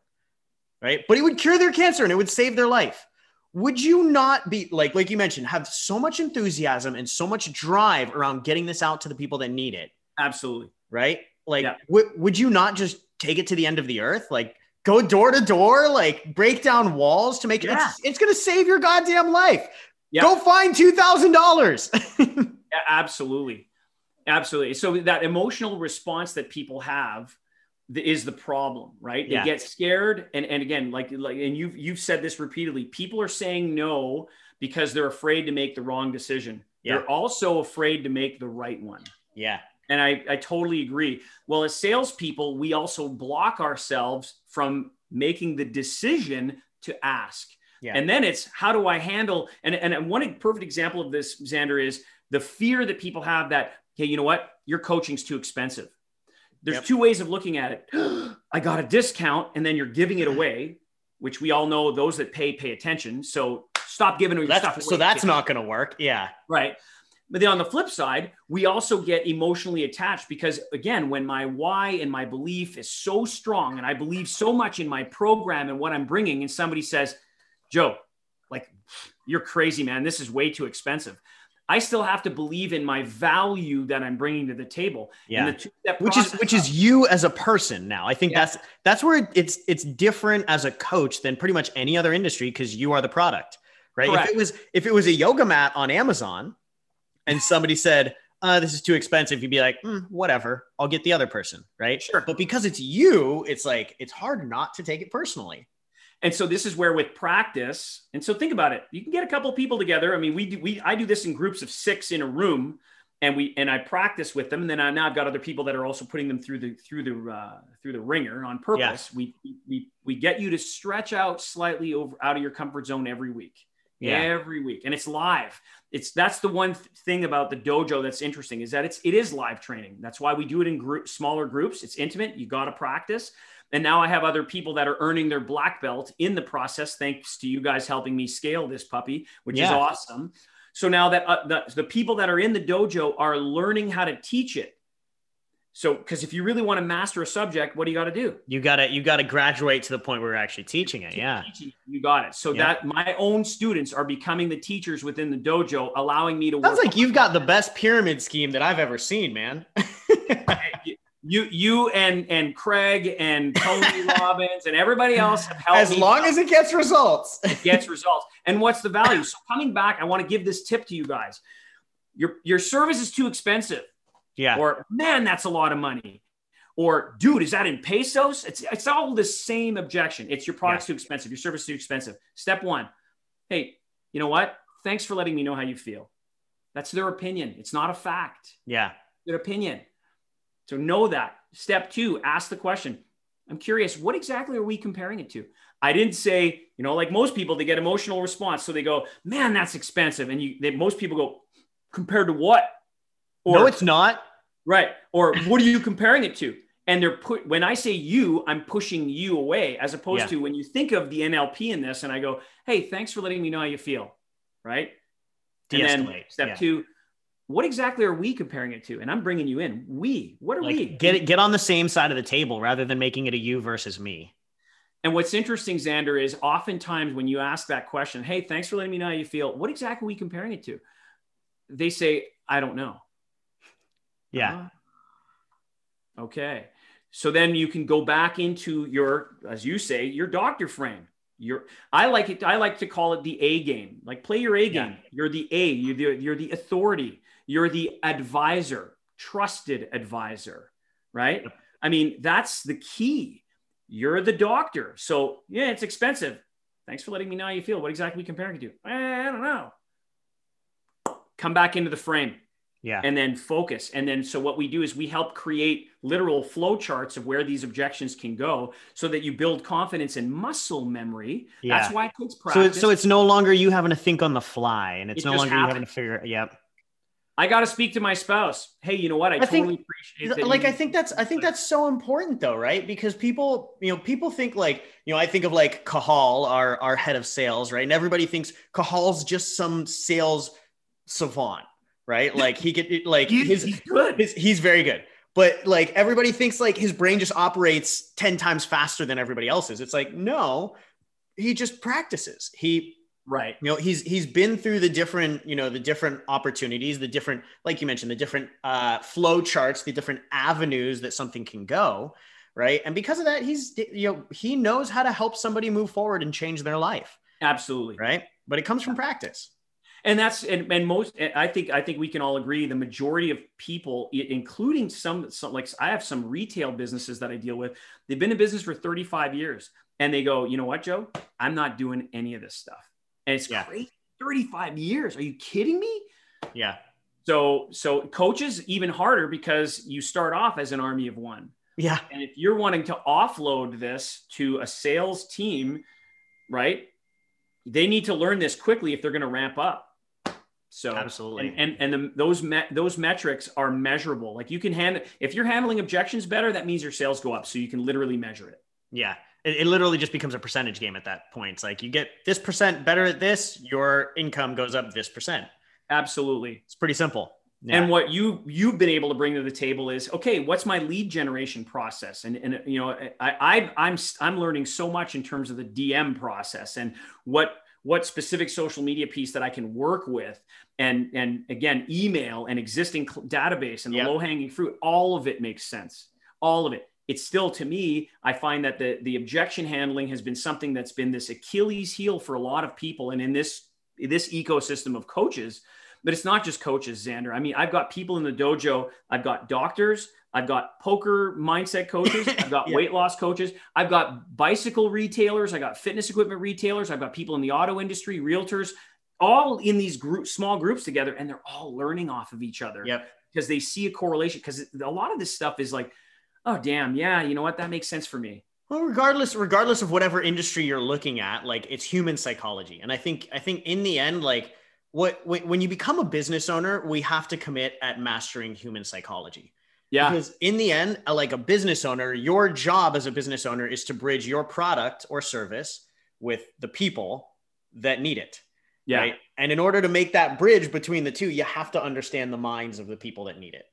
[0.85, 1.03] right?
[1.09, 3.07] But it would cure their cancer and it would save their life.
[3.55, 7.53] Would you not be like like you mentioned have so much enthusiasm and so much
[7.53, 9.91] drive around getting this out to the people that need it?
[10.19, 10.71] Absolutely.
[10.91, 11.21] Right?
[11.47, 11.77] Like yeah.
[11.89, 14.27] w- would you not just take it to the end of the earth?
[14.31, 18.35] Like go door to door like break down walls to make it it's, it's gonna
[18.35, 19.67] save your goddamn life.
[20.11, 20.23] Yep.
[20.23, 22.19] go find $2000
[22.73, 23.69] yeah, absolutely
[24.27, 27.37] absolutely so that emotional response that people have
[27.95, 29.43] is the problem right yeah.
[29.43, 33.21] they get scared and and again like like and you've you've said this repeatedly people
[33.21, 34.29] are saying no
[34.61, 36.95] because they're afraid to make the wrong decision yeah.
[36.95, 39.03] they're also afraid to make the right one
[39.35, 39.59] yeah
[39.89, 41.21] and I, I totally agree.
[41.47, 47.49] Well, as salespeople, we also block ourselves from making the decision to ask.
[47.83, 47.97] Yeah.
[47.97, 49.49] And then it's how do I handle?
[49.63, 53.75] And, and one perfect example of this, Xander, is the fear that people have that,
[53.95, 54.51] hey, you know what?
[54.67, 55.89] Your coaching's too expensive.
[56.63, 56.85] There's yep.
[56.85, 57.91] two ways of looking at it.
[58.53, 60.79] I got a discount, and then you're giving it away,
[61.19, 63.23] which we all know those that pay pay attention.
[63.23, 64.87] So stop giving your that's, stuff away.
[64.87, 65.97] So that's not going to work.
[65.99, 66.29] Yeah.
[66.49, 66.77] Right.
[67.31, 71.47] But then on the flip side, we also get emotionally attached because, again, when my
[71.47, 75.69] why and my belief is so strong and I believe so much in my program
[75.69, 77.17] and what I'm bringing, and somebody says,
[77.71, 77.97] Joe,
[78.51, 78.71] like,
[79.27, 80.03] you're crazy, man.
[80.03, 81.21] This is way too expensive.
[81.69, 85.11] I still have to believe in my value that I'm bringing to the table.
[85.29, 85.53] Yeah.
[85.85, 88.07] The which is which is you as a person now.
[88.07, 88.41] I think yeah.
[88.41, 92.49] that's that's where it's it's different as a coach than pretty much any other industry
[92.49, 93.59] because you are the product,
[93.97, 94.11] right?
[94.11, 94.29] Correct.
[94.29, 96.55] If it was if it was a yoga mat on Amazon,
[97.27, 101.03] and somebody said, uh, this is too expensive, you'd be like, mm, whatever, I'll get
[101.05, 102.03] the other person, right?
[102.03, 102.23] Sure.
[102.27, 105.67] But because it's you, it's like, it's hard not to take it personally.
[106.25, 108.85] And so this is where with practice, and so think about it.
[108.91, 110.15] You can get a couple people together.
[110.15, 112.79] I mean, we do, we I do this in groups of six in a room,
[113.21, 114.63] and we and I practice with them.
[114.63, 116.75] And then I, now I've got other people that are also putting them through the
[116.75, 119.11] through the uh, through the ringer on purpose.
[119.13, 119.17] Yeah.
[119.17, 119.35] We
[119.69, 123.31] we we get you to stretch out slightly over out of your comfort zone every
[123.31, 123.55] week
[124.01, 124.19] yeah.
[124.19, 125.61] every week and it's live
[125.93, 129.15] it's that's the one th- thing about the dojo that's interesting is that it's it
[129.15, 132.47] is live training that's why we do it in group smaller groups it's intimate you
[132.47, 133.33] got to practice
[133.73, 136.97] and now i have other people that are earning their black belt in the process
[136.97, 139.67] thanks to you guys helping me scale this puppy which yeah.
[139.67, 140.33] is awesome
[140.73, 144.05] so now that uh, the, the people that are in the dojo are learning how
[144.05, 144.75] to teach it
[145.77, 148.13] so, because if you really want to master a subject, what do you got to
[148.13, 148.37] do?
[148.47, 151.17] You got to you got to graduate to the point where you're actually teaching it.
[151.17, 151.43] Yeah,
[151.85, 152.37] you got it.
[152.37, 152.75] So yeah.
[152.75, 156.61] that my own students are becoming the teachers within the dojo, allowing me to.
[156.63, 159.67] Sounds like you've got the best pyramid scheme that I've ever seen, man.
[161.27, 165.81] you you and and Craig and Tony Robbins and everybody else have helped.
[165.81, 168.27] As long as it gets results, it gets results.
[168.47, 169.25] And what's the value?
[169.25, 171.41] So coming back, I want to give this tip to you guys.
[172.15, 173.85] Your your service is too expensive
[174.37, 174.57] yeah.
[174.57, 176.23] Or man, that's a lot of money.
[176.77, 178.45] Or dude, is that in pesos?
[178.45, 180.27] It's it's all the same objection.
[180.31, 180.95] It's your product's yeah.
[180.95, 182.17] too expensive, your service too expensive.
[182.35, 182.89] Step one,
[183.49, 183.77] hey,
[184.13, 184.57] you know what?
[184.83, 186.11] Thanks for letting me know how you feel.
[186.75, 187.55] That's their opinion.
[187.59, 188.57] It's not a fact.
[188.67, 188.91] Yeah.
[189.25, 189.81] Their opinion.
[190.69, 191.37] So know that.
[191.53, 192.99] Step two, ask the question.
[193.51, 195.45] I'm curious, what exactly are we comparing it to?
[195.83, 198.63] I didn't say, you know, like most people, they get emotional response.
[198.63, 200.31] So they go, man, that's expensive.
[200.31, 201.41] And you, they, most people go,
[201.93, 202.65] compared to what?
[203.45, 204.23] Or, no, it's not.
[204.65, 204.89] Right.
[205.13, 206.57] Or what are you comparing it to?
[206.87, 210.27] And they're put when I say you, I'm pushing you away, as opposed yeah.
[210.29, 213.23] to when you think of the NLP in this, and I go, "Hey, thanks for
[213.23, 214.15] letting me know how you feel."
[214.63, 214.91] Right.
[215.71, 215.95] De-escalate.
[215.95, 216.55] And then step yeah.
[216.57, 216.85] two,
[217.47, 219.01] what exactly are we comparing it to?
[219.01, 219.85] And I'm bringing you in.
[219.87, 220.37] We.
[220.41, 220.87] What are like, we?
[220.87, 221.27] Get it.
[221.27, 224.01] Get on the same side of the table rather than making it a you versus
[224.01, 224.35] me.
[225.03, 228.91] And what's interesting, Xander, is oftentimes when you ask that question, "Hey, thanks for letting
[228.91, 230.81] me know how you feel," what exactly are we comparing it to?
[231.69, 233.03] They say, "I don't know."
[234.33, 234.69] Yeah.
[236.19, 236.69] Uh, okay.
[237.11, 241.07] So then you can go back into your, as you say, your doctor frame.
[241.39, 242.43] Your, I like it.
[242.43, 243.99] I like to call it the A game.
[244.05, 244.93] Like play your A game.
[244.93, 245.09] Yeah.
[245.13, 245.67] You're the A.
[245.73, 247.21] You're the, you're the authority.
[247.47, 250.71] You're the advisor, trusted advisor,
[251.13, 251.45] right?
[251.83, 253.43] I mean, that's the key.
[253.89, 254.95] You're the doctor.
[254.97, 256.43] So yeah, it's expensive.
[256.87, 257.81] Thanks for letting me know how you feel.
[257.81, 258.71] What exactly we comparing it to?
[258.91, 259.73] Eh, I don't know.
[261.37, 262.35] Come back into the frame
[262.85, 266.43] yeah and then focus and then so what we do is we help create literal
[266.43, 270.85] flow charts of where these objections can go so that you build confidence and muscle
[270.85, 271.79] memory yeah.
[271.79, 274.35] that's why it takes practice so, so it's no longer you having to think on
[274.35, 275.63] the fly and it's it no longer happens.
[275.63, 276.61] you having to figure yep
[277.37, 278.69] I got to speak to my spouse.
[278.81, 279.33] Hey, you know what?
[279.33, 280.47] I, I totally think, appreciate that.
[280.47, 282.87] Like, you- I think that's, I think that's so important though, right?
[282.87, 286.81] Because people, you know, people think like, you know, I think of like Kahal, our,
[286.81, 287.83] our head of sales, right?
[287.83, 290.53] And everybody thinks Kahal's just some sales
[291.07, 291.65] savant,
[292.07, 292.35] right?
[292.35, 294.21] Like he could like he's, his, he's good.
[294.21, 295.05] His, he's very good.
[295.35, 299.81] But like everybody thinks like his brain just operates 10 times faster than everybody else's.
[299.81, 300.77] It's like, no,
[301.37, 302.53] he just practices.
[302.57, 302.95] He
[303.27, 303.57] right.
[303.61, 307.43] You know, he's he's been through the different, you know, the different opportunities, the different,
[307.65, 312.15] like you mentioned, the different uh flow charts, the different avenues that something can go.
[312.57, 312.81] Right.
[312.85, 316.23] And because of that, he's you know, he knows how to help somebody move forward
[316.23, 317.19] and change their life.
[317.41, 317.97] Absolutely.
[317.99, 318.25] Right.
[318.47, 319.51] But it comes from practice
[320.05, 323.31] and that's and, and most i think i think we can all agree the majority
[323.31, 327.77] of people including some, some like i have some retail businesses that i deal with
[328.09, 331.09] they've been in business for 35 years and they go you know what joe
[331.41, 332.91] i'm not doing any of this stuff
[333.27, 333.65] and it's yeah.
[333.67, 335.17] great 35 years.
[335.17, 336.03] Are you kidding me?
[336.53, 336.77] Yeah.
[337.27, 341.51] So so coaches even harder because you start off as an army of one.
[341.77, 341.99] Yeah.
[342.13, 345.85] And if you're wanting to offload this to a sales team
[346.51, 346.89] right
[347.67, 349.89] they need to learn this quickly if they're going to ramp up.
[350.69, 354.35] So absolutely, and and, and the, those me- those metrics are measurable.
[354.35, 357.47] Like you can hand if you're handling objections better, that means your sales go up.
[357.47, 358.61] So you can literally measure it.
[358.91, 361.55] Yeah, it, it literally just becomes a percentage game at that point.
[361.55, 365.47] It's like you get this percent better at this, your income goes up this percent.
[365.91, 367.33] Absolutely, it's pretty simple.
[367.63, 367.81] Yeah.
[367.81, 370.41] And what you you've been able to bring to the table is okay.
[370.41, 372.25] What's my lead generation process?
[372.25, 375.65] And and you know I, I I'm I'm learning so much in terms of the
[375.65, 380.43] DM process and what what specific social media piece that I can work with
[380.79, 384.09] and and again email and existing database and the yep.
[384.09, 386.09] low hanging fruit all of it makes sense
[386.41, 390.23] all of it it's still to me i find that the the objection handling has
[390.23, 393.69] been something that's been this achilles heel for a lot of people and in this
[393.99, 395.63] this ecosystem of coaches
[396.03, 399.25] but it's not just coaches xander i mean i've got people in the dojo i've
[399.25, 402.27] got doctors I've got poker mindset coaches.
[402.27, 402.75] I've got yeah.
[402.75, 403.53] weight loss coaches.
[403.77, 405.55] I've got bicycle retailers.
[405.55, 406.91] I got fitness equipment retailers.
[406.91, 408.73] I've got people in the auto industry, realtors,
[409.21, 412.85] all in these group, small groups together, and they're all learning off of each other.
[412.85, 413.07] Yep.
[413.33, 414.41] Because they see a correlation.
[414.41, 415.93] Because a lot of this stuff is like,
[416.45, 417.59] oh damn, yeah, you know what?
[417.59, 418.45] That makes sense for me.
[418.69, 422.97] Well, regardless, regardless of whatever industry you're looking at, like it's human psychology, and I
[422.97, 424.53] think, I think in the end, like
[424.93, 429.53] what when you become a business owner, we have to commit at mastering human psychology
[429.95, 430.11] yeah.
[430.11, 433.65] Because in the end, uh, like a business owner, your job as a business owner
[433.65, 435.87] is to bridge your product or service
[436.19, 437.29] with the people
[437.75, 438.41] that need it.
[438.87, 438.99] Yeah.
[438.99, 439.15] Right?
[439.39, 442.39] And in order to make that bridge between the two, you have to understand the
[442.39, 443.67] minds of the people that need it.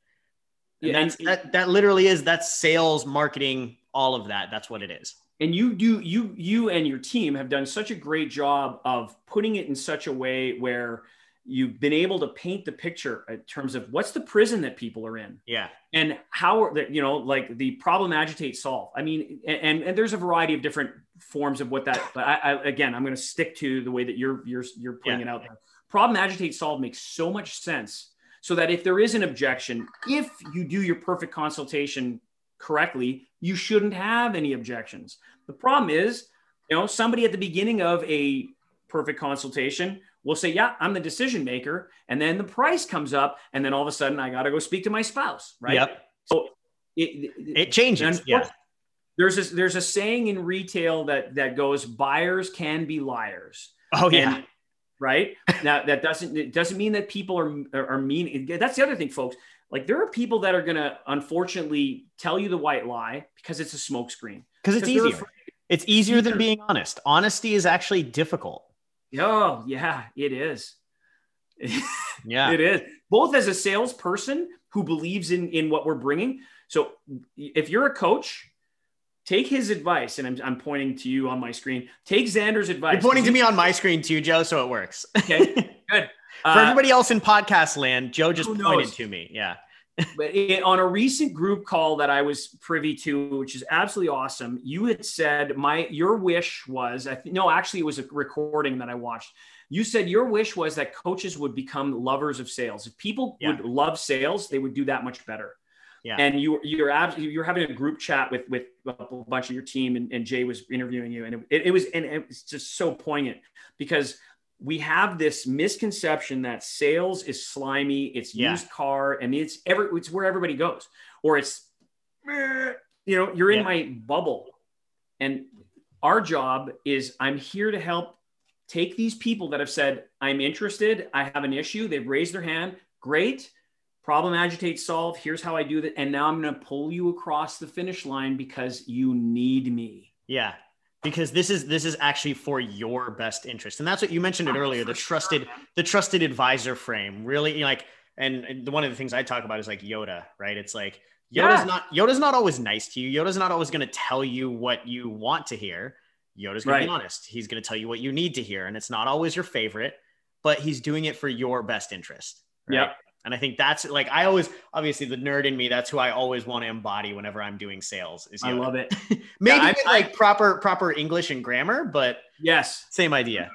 [0.81, 4.49] And yeah, and, that that literally is that's sales, marketing, all of that.
[4.51, 5.15] That's what it is.
[5.39, 9.15] And you do you you and your team have done such a great job of
[9.25, 11.03] putting it in such a way where
[11.45, 15.05] you've been able to paint the picture in terms of what's the prison that people
[15.07, 19.39] are in yeah and how are you know like the problem agitate solve i mean
[19.47, 22.93] and and there's a variety of different forms of what that but I, I again
[22.93, 25.25] i'm going to stick to the way that you're you're you're putting yeah.
[25.25, 25.57] it out there
[25.89, 28.10] problem agitate solve makes so much sense
[28.41, 32.19] so that if there is an objection if you do your perfect consultation
[32.57, 36.27] correctly you shouldn't have any objections the problem is
[36.69, 38.47] you know somebody at the beginning of a
[38.89, 41.89] perfect consultation will say, Yeah, I'm the decision maker.
[42.07, 44.51] And then the price comes up, and then all of a sudden I got to
[44.51, 45.75] go speak to my spouse, right?
[45.75, 46.01] Yep.
[46.25, 46.49] So
[46.95, 48.21] it, it changes.
[48.25, 48.47] Yeah.
[49.17, 53.73] There's a, there's a saying in retail that that goes, buyers can be liars.
[53.93, 54.35] Oh yeah.
[54.35, 54.45] And,
[55.01, 58.45] right now that doesn't it doesn't mean that people are are mean.
[58.45, 59.35] That's the other thing, folks.
[59.69, 63.59] Like there are people that are going to unfortunately tell you the white lie because
[63.59, 64.43] it's a smokescreen.
[64.61, 65.19] Because it's easier.
[65.69, 66.99] It's easier than being honest.
[67.05, 68.65] Honesty is actually difficult.
[69.17, 70.75] Oh, yeah, it is.
[72.25, 72.81] yeah, it is.
[73.09, 76.41] Both as a salesperson who believes in in what we're bringing.
[76.67, 76.91] So
[77.37, 78.50] if you're a coach,
[79.31, 81.89] take his advice, and I'm, I'm pointing to you on my screen.
[82.05, 82.93] Take Xander's advice.
[82.93, 85.05] You're pointing to me on my screen too, Joe, so it works.
[85.17, 85.53] Okay,
[85.89, 86.09] good.
[86.41, 89.29] For uh, everybody else in podcast land, Joe just pointed to me.
[89.31, 89.55] Yeah.
[90.17, 94.09] but it, on a recent group call that I was privy to, which is absolutely
[94.09, 98.05] awesome, you had said my your wish was I th- no, actually it was a
[98.11, 99.31] recording that I watched.
[99.69, 102.87] You said your wish was that coaches would become lovers of sales.
[102.87, 103.51] If people yeah.
[103.51, 105.55] would love sales, they would do that much better.
[106.03, 106.15] Yeah.
[106.17, 109.63] And you you're absolutely you're having a group chat with with a bunch of your
[109.63, 112.75] team, and, and Jay was interviewing you, and it, it, was and it was just
[112.75, 113.37] so poignant
[113.77, 114.17] because
[114.59, 118.51] we have this misconception that sales is slimy, it's yeah.
[118.51, 120.87] used car, mean it's every it's where everybody goes,
[121.21, 121.67] or it's
[122.27, 122.75] you
[123.15, 123.63] know you're in yeah.
[123.63, 124.47] my bubble,
[125.19, 125.45] and
[126.01, 128.17] our job is I'm here to help
[128.67, 132.41] take these people that have said I'm interested, I have an issue, they've raised their
[132.41, 133.51] hand, great,
[134.03, 135.17] problem agitate solve.
[135.17, 138.05] Here's how I do that, and now I'm going to pull you across the finish
[138.05, 140.13] line because you need me.
[140.27, 140.53] Yeah,
[141.03, 144.49] because this is this is actually for your best interest and that's what you mentioned
[144.49, 147.85] it earlier the trusted the trusted advisor frame really like
[148.17, 151.01] and, one of the things i talk about is like yoda right it's like
[151.33, 151.63] yoda's yeah.
[151.63, 154.87] not yoda's not always nice to you yoda's not always going to tell you what
[154.87, 155.95] you want to hear
[156.37, 156.79] yoda's going right.
[156.81, 158.89] to be honest he's going to tell you what you need to hear and it's
[158.89, 159.93] not always your favorite
[160.43, 162.75] but he's doing it for your best interest right?
[162.75, 162.91] yeah
[163.23, 165.67] and I think that's like I always obviously the nerd in me.
[165.67, 168.27] That's who I always want to embody whenever I'm doing sales.
[168.31, 168.93] Is I love it.
[169.39, 173.51] Maybe yeah, with like proper proper English and grammar, but yes, same idea.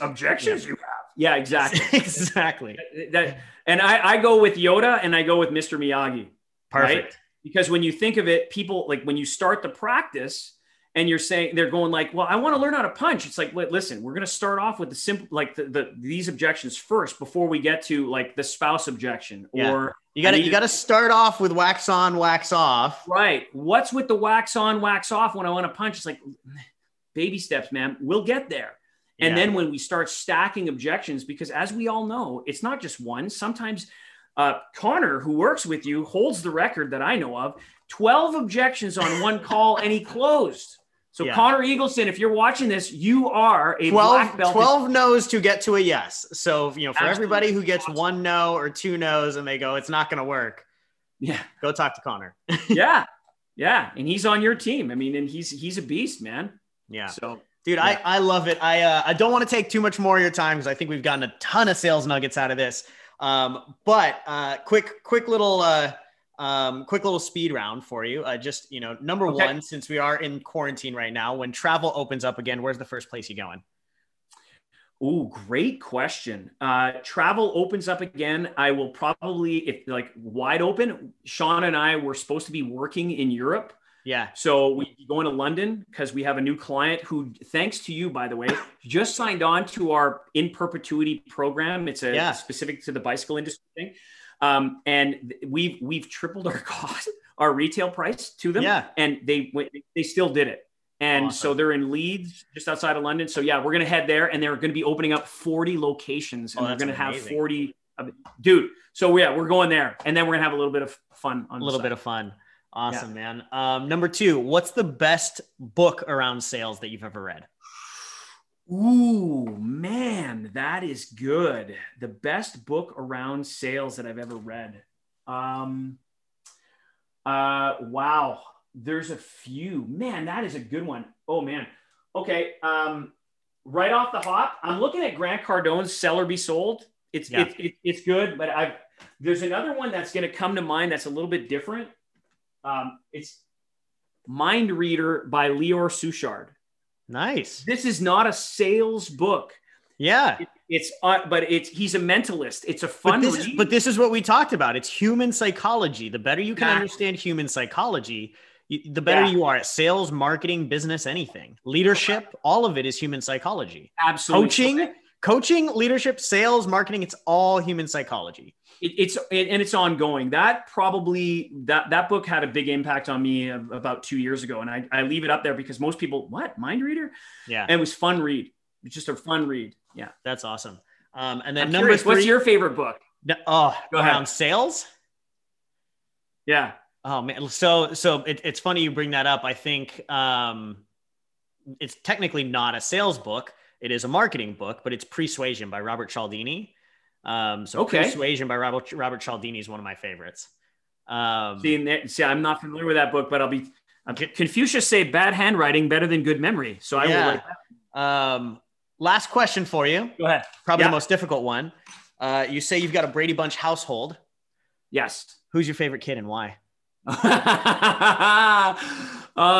[0.00, 0.68] Objections yeah.
[0.68, 1.04] you have.
[1.16, 1.80] Yeah, exactly.
[1.98, 2.78] exactly.
[2.96, 5.78] That, that, and I, I go with Yoda and I go with Mr.
[5.78, 6.28] Miyagi.
[6.70, 7.04] Perfect.
[7.04, 7.16] Right?
[7.44, 10.54] Because when you think of it, people like when you start the practice,
[10.94, 13.26] and you're saying they're going like, well, I want to learn how to punch.
[13.26, 16.28] It's like, listen, we're going to start off with the simple, like the, the these
[16.28, 19.72] objections first before we get to like the spouse objection yeah.
[19.72, 23.02] or you got to you got to start off with wax on, wax off.
[23.08, 23.48] Right.
[23.52, 25.96] What's with the wax on, wax off when I want to punch?
[25.96, 26.20] It's like
[27.14, 27.96] baby steps, man.
[28.00, 28.72] We'll get there.
[29.18, 29.44] And yeah.
[29.44, 33.30] then when we start stacking objections, because as we all know, it's not just one.
[33.30, 33.88] Sometimes
[34.36, 37.54] uh, Connor, who works with you, holds the record that I know of
[37.90, 40.78] 12 objections on one call and he closed.
[41.14, 41.34] So yeah.
[41.36, 44.52] Connor Eagleson, if you're watching this, you are a 12, black belt.
[44.52, 46.26] 12 no's to get to a yes.
[46.32, 47.12] So, you know, for Absolutely.
[47.12, 50.24] everybody who gets one no or two no's and they go, it's not going to
[50.24, 50.64] work.
[51.20, 51.38] Yeah.
[51.62, 52.34] Go talk to Connor.
[52.68, 53.04] yeah.
[53.54, 53.92] Yeah.
[53.96, 54.90] And he's on your team.
[54.90, 56.58] I mean, and he's, he's a beast, man.
[56.88, 57.06] Yeah.
[57.06, 57.84] So, dude, yeah.
[58.04, 58.58] I, I love it.
[58.60, 60.74] I, uh, I don't want to take too much more of your time because I
[60.74, 62.88] think we've gotten a ton of sales nuggets out of this.
[63.20, 65.92] Um, but, uh, quick, quick little, uh,
[66.38, 68.24] um, quick little speed round for you.
[68.24, 69.46] Uh, just you know, number okay.
[69.46, 72.84] one, since we are in quarantine right now, when travel opens up again, where's the
[72.84, 73.62] first place you going?
[75.02, 76.50] Oh, great question.
[76.60, 78.50] Uh, travel opens up again.
[78.56, 83.10] I will probably, if like wide open, Shauna and I were supposed to be working
[83.10, 83.72] in Europe.
[84.04, 84.28] Yeah.
[84.34, 88.10] So we going to London because we have a new client who, thanks to you,
[88.10, 88.48] by the way,
[88.82, 91.88] just signed on to our in perpetuity program.
[91.88, 92.32] It's a yeah.
[92.32, 93.94] specific to the bicycle industry thing.
[94.40, 98.62] Um, and we've we've tripled our cost, our retail price to them.
[98.62, 98.86] Yeah.
[98.96, 100.66] And they went, they still did it.
[101.00, 101.36] And awesome.
[101.36, 103.28] so they're in Leeds, just outside of London.
[103.28, 106.64] So yeah, we're gonna head there, and they're gonna be opening up 40 locations, and
[106.64, 107.28] oh, they're gonna amazing.
[107.28, 107.74] have 40.
[108.40, 110.98] Dude, so yeah, we're going there, and then we're gonna have a little bit of
[111.14, 111.46] fun.
[111.50, 112.32] a little bit of fun.
[112.72, 113.14] Awesome, yeah.
[113.14, 113.44] man.
[113.52, 117.46] Um, number two, what's the best book around sales that you've ever read?
[118.72, 121.76] Ooh, man, that is good.
[122.00, 124.82] The best book around sales that I've ever read.
[125.26, 125.98] Um,
[127.26, 128.40] uh, wow,
[128.74, 129.84] there's a few.
[129.88, 131.04] Man, that is a good one.
[131.28, 131.66] Oh man.
[132.16, 132.54] Okay.
[132.62, 133.12] Um,
[133.64, 137.42] right off the hop, I'm looking at Grant Cardone's "Sell or Be Sold." It's yeah.
[137.42, 138.72] it, it, it's good, but I've
[139.20, 141.88] there's another one that's going to come to mind that's a little bit different.
[142.62, 143.40] Um, it's
[144.26, 146.48] Mind Reader by Lior Suchard.
[147.08, 147.64] Nice.
[147.66, 149.52] This is not a sales book.
[149.98, 150.38] Yeah.
[150.40, 152.64] It, it's uh, but it's he's a mentalist.
[152.66, 154.76] It's a fun but this, is, but this is what we talked about.
[154.76, 156.08] It's human psychology.
[156.08, 156.74] The better you can yeah.
[156.74, 158.34] understand human psychology,
[158.70, 159.30] the better yeah.
[159.30, 161.58] you are at sales, marketing, business, anything.
[161.64, 163.92] Leadership, all of it is human psychology.
[164.00, 164.46] Absolutely.
[164.46, 170.30] Coaching, coaching, leadership, sales, marketing, it's all human psychology it, it's it, and it's ongoing.
[170.30, 174.60] That probably that that book had a big impact on me about two years ago,
[174.60, 177.10] and I, I leave it up there because most people what mind reader,
[177.48, 178.50] yeah, and it was fun read.
[178.82, 179.74] It's just a fun read.
[179.94, 180.80] Yeah, that's awesome.
[181.14, 183.00] Um, and then I'm number curious, three, what's your favorite book?
[183.46, 184.28] oh, go ahead.
[184.28, 184.86] sales.
[186.46, 186.72] Yeah.
[187.04, 189.44] Oh man, so so it, it's funny you bring that up.
[189.44, 190.84] I think um,
[191.80, 193.52] it's technically not a sales book;
[193.84, 196.74] it is a marketing book, but it's Persuasion by Robert Cialdini.
[197.22, 198.04] Um, so okay.
[198.04, 200.48] Persuasion by Robert, Robert Cialdini is one of my favorites.
[201.06, 203.66] Um, see, see, I'm not familiar with that book, but I'll be.
[204.34, 206.78] Confucius say bad handwriting better than good memory.
[206.80, 207.26] So I yeah.
[207.26, 207.42] will.
[207.94, 208.00] that.
[208.00, 208.60] Um,
[208.98, 210.10] last question for you.
[210.18, 210.44] Go ahead.
[210.64, 210.88] Probably yeah.
[210.88, 211.70] the most difficult one.
[212.18, 214.16] Uh, you say you've got a Brady Bunch household.
[214.90, 215.36] Yes.
[215.52, 216.56] Who's your favorite kid and why?
[217.06, 217.16] oh,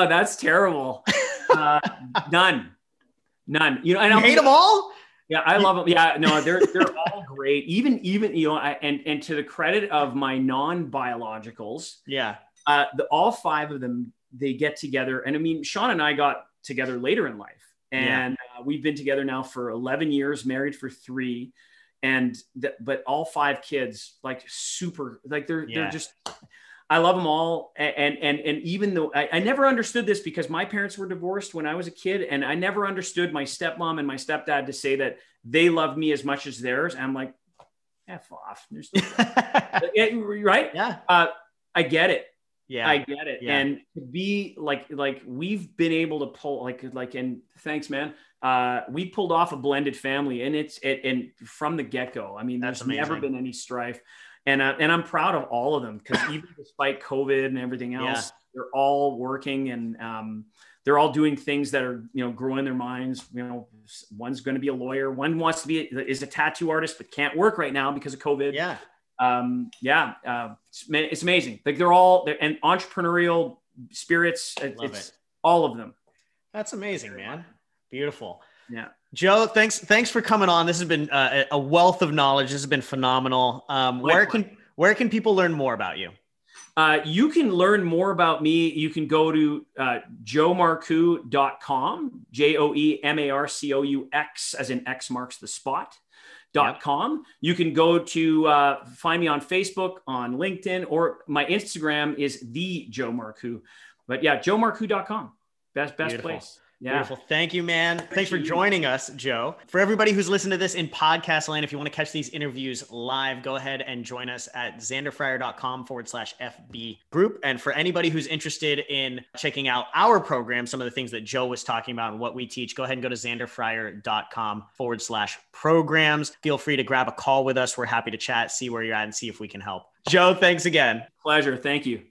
[0.08, 1.04] that's terrible.
[1.54, 1.78] Uh,
[2.32, 2.73] none,
[3.46, 3.80] none.
[3.82, 4.92] You know, and I hate them all.
[5.28, 5.88] Yeah, I love them.
[5.88, 7.64] Yeah, no, they're they're all great.
[7.64, 12.36] Even even you know, I, and and to the credit of my non biologicals, yeah,
[12.66, 16.12] uh, the all five of them they get together, and I mean, Shauna and I
[16.12, 18.60] got together later in life, and yeah.
[18.60, 21.52] uh, we've been together now for eleven years, married for three,
[22.02, 25.82] and th- but all five kids like super, like they're yeah.
[25.82, 26.12] they're just
[26.90, 27.72] I love them all.
[27.76, 31.54] And, and, and even though I, I, never understood this because my parents were divorced
[31.54, 34.72] when I was a kid, and I never understood my stepmom and my stepdad to
[34.72, 36.94] say that they loved me as much as theirs.
[36.94, 37.32] And I'm like,
[38.06, 38.66] F off.
[38.72, 40.70] right?
[40.74, 40.96] Yeah.
[41.08, 41.26] Uh,
[41.74, 42.26] I get it.
[42.68, 42.88] Yeah.
[42.88, 43.40] I get it.
[43.42, 43.58] Yeah.
[43.58, 48.14] And to be like, like we've been able to pull like, like, and thanks, man.
[48.42, 52.36] Uh, we pulled off a blended family and it's, it, and from the get go,
[52.38, 53.02] I mean, That's there's amazing.
[53.02, 54.00] never been any strife
[54.46, 57.94] and uh, and I'm proud of all of them because even despite COVID and everything
[57.94, 58.30] else, yeah.
[58.54, 60.44] they're all working and um,
[60.84, 63.24] they're all doing things that are you know growing their minds.
[63.32, 63.68] You know,
[64.16, 67.10] one's going to be a lawyer, one wants to be is a tattoo artist but
[67.10, 68.54] can't work right now because of COVID.
[68.54, 68.76] Yeah,
[69.18, 71.60] um, yeah, uh, it's, it's, amazing.
[71.64, 73.58] Like they're all they're, and entrepreneurial
[73.90, 74.54] spirits.
[74.60, 75.14] Love it's it.
[75.42, 75.94] all of them.
[76.52, 77.44] That's amazing, man.
[77.90, 78.42] Beautiful.
[78.70, 78.88] Yeah.
[79.14, 80.66] Joe, thanks thanks for coming on.
[80.66, 82.46] This has been uh, a wealth of knowledge.
[82.46, 83.64] This has been phenomenal.
[83.68, 86.10] Um, where can where can people learn more about you?
[86.76, 88.72] Uh, you can learn more about me.
[88.72, 94.08] You can go to uh, joemarcoux.com, J O E M A R C O U
[94.12, 95.96] X, as in X marks the spot.
[96.52, 97.24] Dot com.
[97.40, 102.44] You can go to uh, find me on Facebook, on LinkedIn, or my Instagram is
[102.48, 103.60] the Joe Marcoux.
[104.06, 105.32] But yeah, joemarcoux.com.
[105.74, 106.30] Best best Beautiful.
[106.30, 106.60] place.
[106.80, 106.92] Yeah.
[106.94, 107.16] Beautiful.
[107.28, 108.06] Thank you, man.
[108.12, 109.56] Thanks for joining us, Joe.
[109.68, 112.28] For everybody who's listened to this in podcast land, if you want to catch these
[112.30, 117.40] interviews live, go ahead and join us at xanderfryer.com forward slash FB group.
[117.42, 121.22] And for anybody who's interested in checking out our program, some of the things that
[121.22, 125.00] Joe was talking about and what we teach, go ahead and go to xanderfryer.com forward
[125.00, 126.30] slash programs.
[126.42, 127.78] Feel free to grab a call with us.
[127.78, 129.84] We're happy to chat, see where you're at, and see if we can help.
[130.08, 131.04] Joe, thanks again.
[131.22, 131.56] Pleasure.
[131.56, 132.02] Thank you.